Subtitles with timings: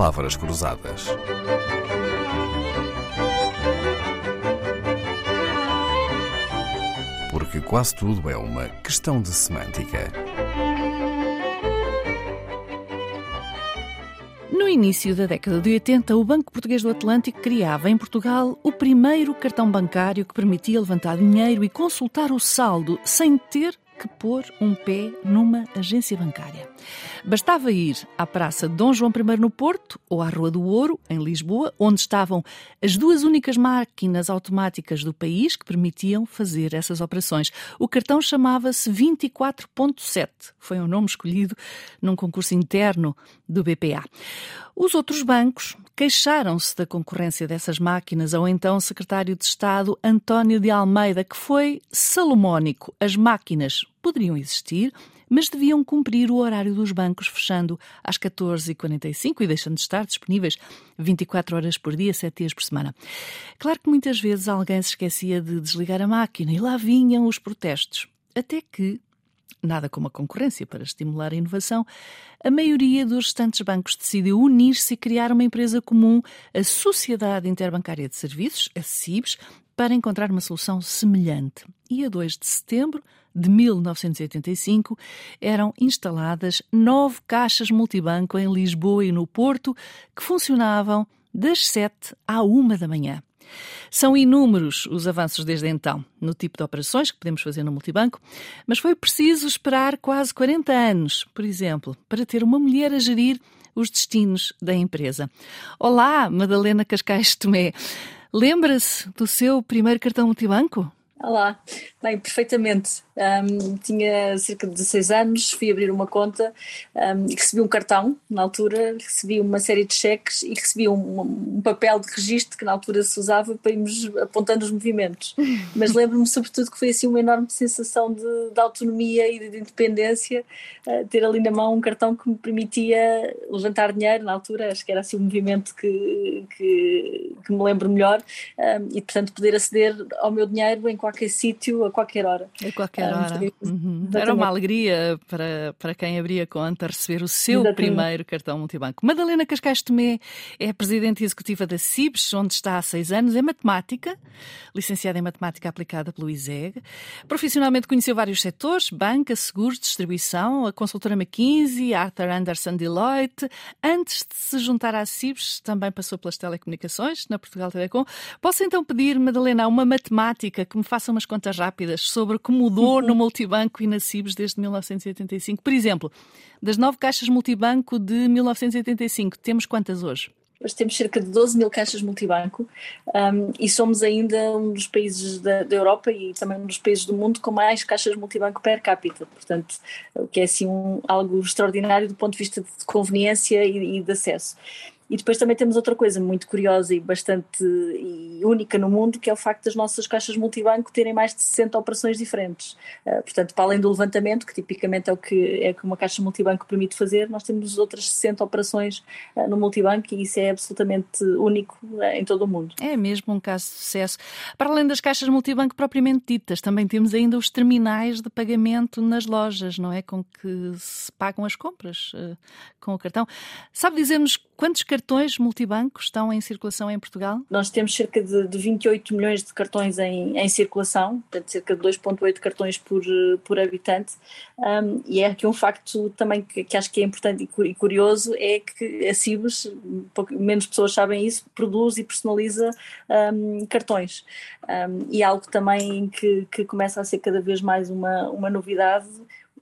[0.00, 1.08] palavras cruzadas.
[7.30, 10.10] Porque quase tudo é uma questão de semântica.
[14.50, 18.72] No início da década de 80, o Banco Português do Atlântico criava em Portugal o
[18.72, 24.42] primeiro cartão bancário que permitia levantar dinheiro e consultar o saldo sem ter que pôr
[24.58, 26.66] um pé numa agência bancária.
[27.22, 31.22] Bastava ir à Praça Dom João I no Porto ou à Rua do Ouro, em
[31.22, 32.42] Lisboa, onde estavam
[32.82, 37.52] as duas únicas máquinas automáticas do país que permitiam fazer essas operações.
[37.78, 40.28] O cartão chamava-se 24.7.
[40.58, 41.54] Foi um nome escolhido
[42.00, 43.14] num concurso interno
[43.46, 44.02] do BPA.
[44.74, 50.70] Os outros bancos queixaram-se da concorrência dessas máquinas ao então secretário de Estado António de
[50.70, 52.94] Almeida, que foi salomónico.
[52.98, 54.92] As máquinas poderiam existir,
[55.28, 60.56] mas deviam cumprir o horário dos bancos, fechando às 14h45 e deixando de estar disponíveis
[60.98, 62.94] 24 horas por dia, 7 dias por semana.
[63.58, 67.38] Claro que muitas vezes alguém se esquecia de desligar a máquina e lá vinham os
[67.38, 68.08] protestos.
[68.34, 69.00] Até que,
[69.62, 71.86] nada como a concorrência para estimular a inovação,
[72.44, 76.22] a maioria dos restantes bancos decidiu unir-se e criar uma empresa comum,
[76.54, 79.36] a Sociedade Interbancária de Serviços, a CIBS,
[79.76, 81.64] para encontrar uma solução semelhante.
[81.90, 83.02] E a 2 de setembro
[83.34, 84.98] de 1985
[85.40, 89.74] eram instaladas nove caixas multibanco em Lisboa e no Porto
[90.14, 93.22] que funcionavam das 7 à 1 da manhã.
[93.90, 98.20] São inúmeros os avanços desde então no tipo de operações que podemos fazer no multibanco,
[98.66, 103.40] mas foi preciso esperar quase 40 anos, por exemplo, para ter uma mulher a gerir
[103.74, 105.30] os destinos da empresa.
[105.78, 107.72] Olá, Madalena Cascais Tomé.
[108.32, 110.90] Lembra-se do seu primeiro cartão multibanco?
[111.22, 111.60] Olá,
[112.02, 113.02] bem, perfeitamente.
[113.20, 116.54] Um, tinha cerca de 16 anos, fui abrir uma conta
[116.94, 121.20] um, e recebi um cartão, na altura, recebi uma série de cheques e recebi um,
[121.20, 125.36] um, papel de registro que na altura se usava para irmos apontando os movimentos.
[125.76, 128.22] Mas lembro-me sobretudo que foi assim uma enorme sensação de,
[128.54, 130.42] de autonomia e de independência,
[130.86, 134.82] uh, ter ali na mão um cartão que me permitia levantar dinheiro, na altura, acho
[134.82, 138.22] que era assim um movimento que, que, que me lembro melhor,
[138.92, 142.48] e portanto poder aceder ao meu dinheiro em qualquer sítio, a qualquer hora.
[142.66, 143.09] A qualquer
[143.62, 144.08] Uhum.
[144.14, 147.76] Era uma alegria para, para quem abria conta receber o seu Exatamente.
[147.76, 149.04] primeiro cartão multibanco.
[149.04, 150.18] Madalena Cascais Tomé
[150.58, 154.18] é presidente executiva da CIBS, onde está há seis anos, é matemática,
[154.74, 156.82] licenciada em matemática aplicada pelo ISEG.
[157.28, 163.48] Profissionalmente conheceu vários setores, banca, seguros, distribuição, a consultora McKinsey, Arthur Anderson Deloitte.
[163.82, 168.04] Antes de se juntar à CIBS, também passou pelas telecomunicações, na Portugal Telecom.
[168.40, 172.99] Posso então pedir, Madalena, uma matemática que me faça umas contas rápidas sobre como mudou
[173.02, 175.62] no multibanco e na CIBS desde 1985.
[175.62, 176.12] Por exemplo,
[176.62, 180.30] das nove caixas multibanco de 1985, temos quantas hoje?
[180.62, 182.68] Hoje temos cerca de 12 mil caixas multibanco
[183.14, 187.06] um, e somos ainda um dos países da, da, Europa e também um dos países
[187.06, 189.24] do mundo com mais caixas multibanco per capita.
[189.24, 189.76] Portanto,
[190.14, 194.02] o que é assim um, algo extraordinário do ponto de vista de conveniência e, e
[194.02, 194.54] de acesso.
[195.10, 199.28] E depois também temos outra coisa muito curiosa e bastante e única no mundo, que
[199.28, 202.76] é o facto das nossas caixas multibanco terem mais de 60 operações diferentes.
[203.04, 206.22] Uh, portanto, para além do levantamento, que tipicamente é o que, é que uma caixa
[206.22, 209.02] multibanco permite fazer, nós temos outras 60 operações
[209.34, 212.76] uh, no multibanco e isso é absolutamente único uh, em todo o mundo.
[212.80, 214.16] É mesmo um caso de sucesso.
[214.56, 219.26] Para além das caixas multibanco propriamente ditas, também temos ainda os terminais de pagamento nas
[219.26, 220.02] lojas, não é?
[220.02, 222.12] Com que se pagam as compras
[222.78, 223.26] com o cartão.
[223.72, 227.40] Sabe dizer-nos quantos cartões cartões multibanco estão em circulação em Portugal?
[227.48, 231.82] Nós temos cerca de, de 28 milhões de cartões em, em circulação, portanto, cerca de
[231.82, 233.02] 2,8 cartões por,
[233.42, 234.12] por habitante.
[234.58, 238.34] Um, e é aqui um facto também que, que, acho que é importante e curioso:
[238.36, 239.72] é que a Cibes,
[240.30, 242.70] menos pessoas sabem isso, produz e personaliza
[243.32, 244.24] um, cartões.
[244.68, 249.08] Um, e algo também que, que começa a ser cada vez mais uma, uma novidade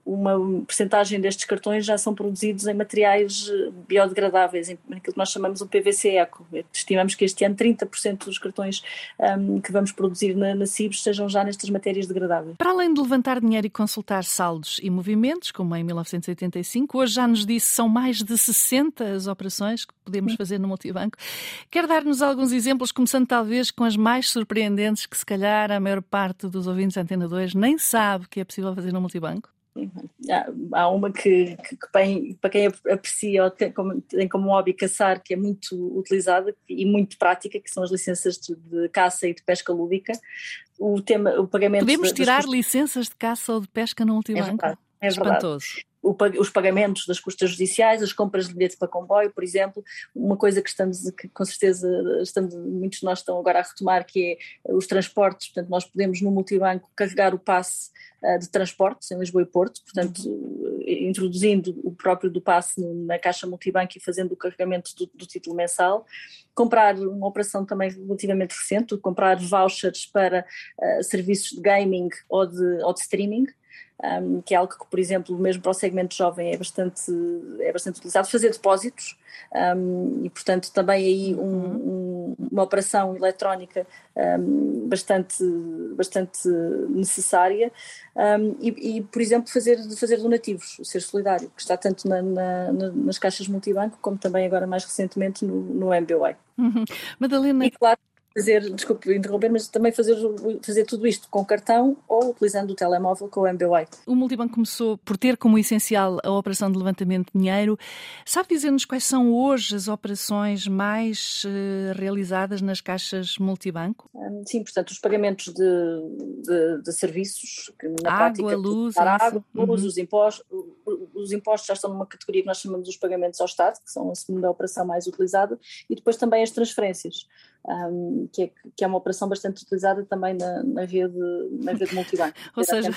[0.05, 5.29] uma percentagem destes cartões já são produzidos em materiais eh, biodegradáveis, em aquilo que nós
[5.29, 6.45] chamamos o PVC Eco.
[6.73, 8.83] Estimamos que este ano 30% dos cartões
[9.19, 12.57] um, que vamos produzir na, na CIBS sejam já nestas matérias degradáveis.
[12.57, 17.27] Para além de levantar dinheiro e consultar saldos e movimentos, como em 1985, hoje já
[17.27, 21.17] nos disse são mais de 60 as operações que podemos fazer no multibanco.
[21.69, 26.01] Quer dar-nos alguns exemplos, começando talvez com as mais surpreendentes que se calhar a maior
[26.01, 29.49] parte dos ouvintes da Antena 2 nem sabe que é possível fazer no multibanco?
[30.73, 34.73] Há uma que, que, que bem, para quem aprecia ou tem como, tem como hobby
[34.73, 39.33] caçar, que é muito utilizada e muito prática, que são as licenças de, caça e
[39.33, 40.13] de pesca lúdica.
[40.77, 42.51] O tema, o pagamento Podemos tirar das...
[42.51, 44.47] licenças de caça ou de pesca no multibanco?
[44.47, 44.79] É verdade.
[45.01, 45.65] É Espantoso.
[46.01, 49.83] Os pagamentos das custas judiciais, as compras de bilhete para comboio, por exemplo,
[50.15, 51.87] uma coisa que estamos, que com certeza
[52.21, 56.21] estamos, muitos de nós estão agora a retomar, que é os transportes, portanto nós podemos
[56.21, 57.89] no multibanco carregar o passe
[58.23, 60.21] uh, de transportes em Lisboa e Porto, portanto
[60.87, 65.55] introduzindo o próprio do passe na caixa multibanco e fazendo o carregamento do, do título
[65.55, 66.05] mensal,
[66.55, 70.45] comprar uma operação também relativamente recente, comprar vouchers para
[70.77, 73.45] uh, serviços de gaming ou de, ou de streaming,
[74.03, 77.11] um, que é algo que, por exemplo, mesmo para o segmento jovem é bastante,
[77.59, 79.17] é bastante utilizado, fazer depósitos
[79.53, 82.35] um, e, portanto, também aí um, uhum.
[82.39, 83.85] um, uma operação eletrónica
[84.87, 85.43] bastante,
[85.95, 86.47] bastante
[86.89, 87.71] necessária
[88.59, 93.17] e, e, por exemplo, fazer, fazer donativos, ser solidário, que está tanto na, na, nas
[93.17, 96.35] caixas multibanco como também agora mais recentemente no, no MBWay.
[96.57, 96.83] Uhum.
[97.17, 97.99] Madalena, e, claro,
[98.39, 100.15] fazer, desculpe interromper, mas também fazer,
[100.65, 103.85] fazer tudo isto com cartão ou utilizando o telemóvel com o MBWay.
[104.07, 107.77] O Multibanco começou por ter como essencial a operação de levantamento de dinheiro.
[108.25, 114.09] Sabe dizer-nos quais são hoje as operações mais uh, realizadas nas caixas multibanco?
[114.13, 119.43] Um, sim, portanto, os pagamentos de, de, de serviços, que na água, prática, luz, água,
[119.53, 119.87] luz, uhum.
[119.87, 120.45] os impostos,
[121.13, 124.09] os impostos já estão numa categoria que nós chamamos os pagamentos ao Estado, que são
[124.09, 125.59] a segunda operação mais utilizada,
[125.89, 127.27] e depois também as transferências
[127.65, 131.17] um, que, é, que é uma operação bastante utilizada também na, na rede,
[131.61, 132.37] na rede multibanco.
[132.55, 132.91] Ou seja,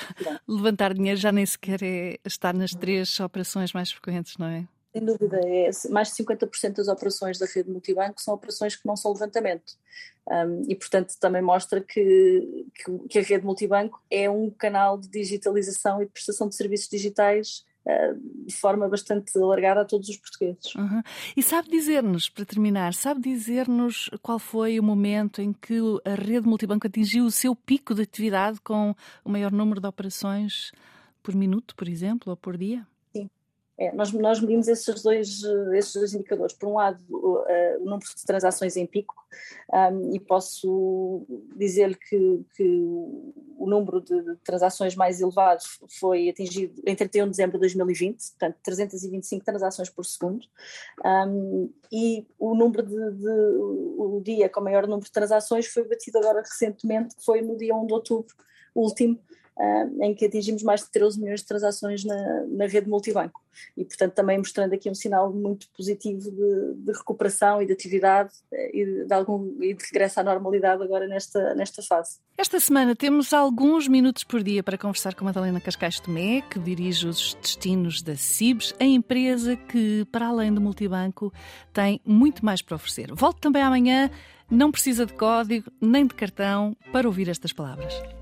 [0.47, 4.67] levantar dinheiro já nem sequer é estar nas três operações mais frequentes, não é?
[4.93, 8.95] Sem dúvida, é, mais de 50% das operações da rede multibanco são operações que não
[8.95, 9.73] são levantamento.
[10.29, 15.09] Um, e, portanto, também mostra que, que, que, a rede multibanco é um canal de
[15.09, 17.65] digitalização e de prestação de serviços digitais
[18.47, 20.75] de forma bastante alargada a todos os portugueses.
[20.75, 21.03] Uhum.
[21.37, 26.47] E sabe dizer-nos, para terminar, sabe dizer-nos qual foi o momento em que a rede
[26.47, 28.95] multibanco atingiu o seu pico de atividade com
[29.25, 30.73] o maior número de operações
[31.23, 32.87] por minuto, por exemplo, ou por dia?
[33.79, 35.43] É, nós, nós medimos esses dois,
[35.75, 36.55] esses dois indicadores.
[36.55, 39.15] Por um lado, o, uh, o número de transações em pico,
[39.73, 41.25] um, e posso
[41.57, 45.63] dizer que, que o número de transações mais elevado
[45.99, 50.47] foi atingido em 31 de dezembro de 2020, portanto 325 transações por segundo,
[51.05, 53.31] um, e o número de, de,
[53.97, 57.75] o dia com maior número de transações foi batido agora recentemente, que foi no dia
[57.75, 58.35] 1 de outubro
[58.75, 59.19] último,
[59.57, 63.41] uh, em que atingimos mais de 13 milhões de transações na, na rede multibanco.
[63.77, 68.33] E, portanto, também mostrando aqui um sinal muito positivo de, de recuperação e de atividade
[68.51, 72.19] eh, e de, algum, e de regresso à normalidade agora nesta, nesta fase.
[72.37, 77.07] Esta semana temos alguns minutos por dia para conversar com Madalena Cascais Tomé, que dirige
[77.07, 81.33] os destinos da CIBS, a empresa que, para além do multibanco,
[81.73, 83.13] tem muito mais para oferecer.
[83.15, 84.11] Volto também amanhã,
[84.51, 88.22] não precisa de código nem de cartão para ouvir estas palavras.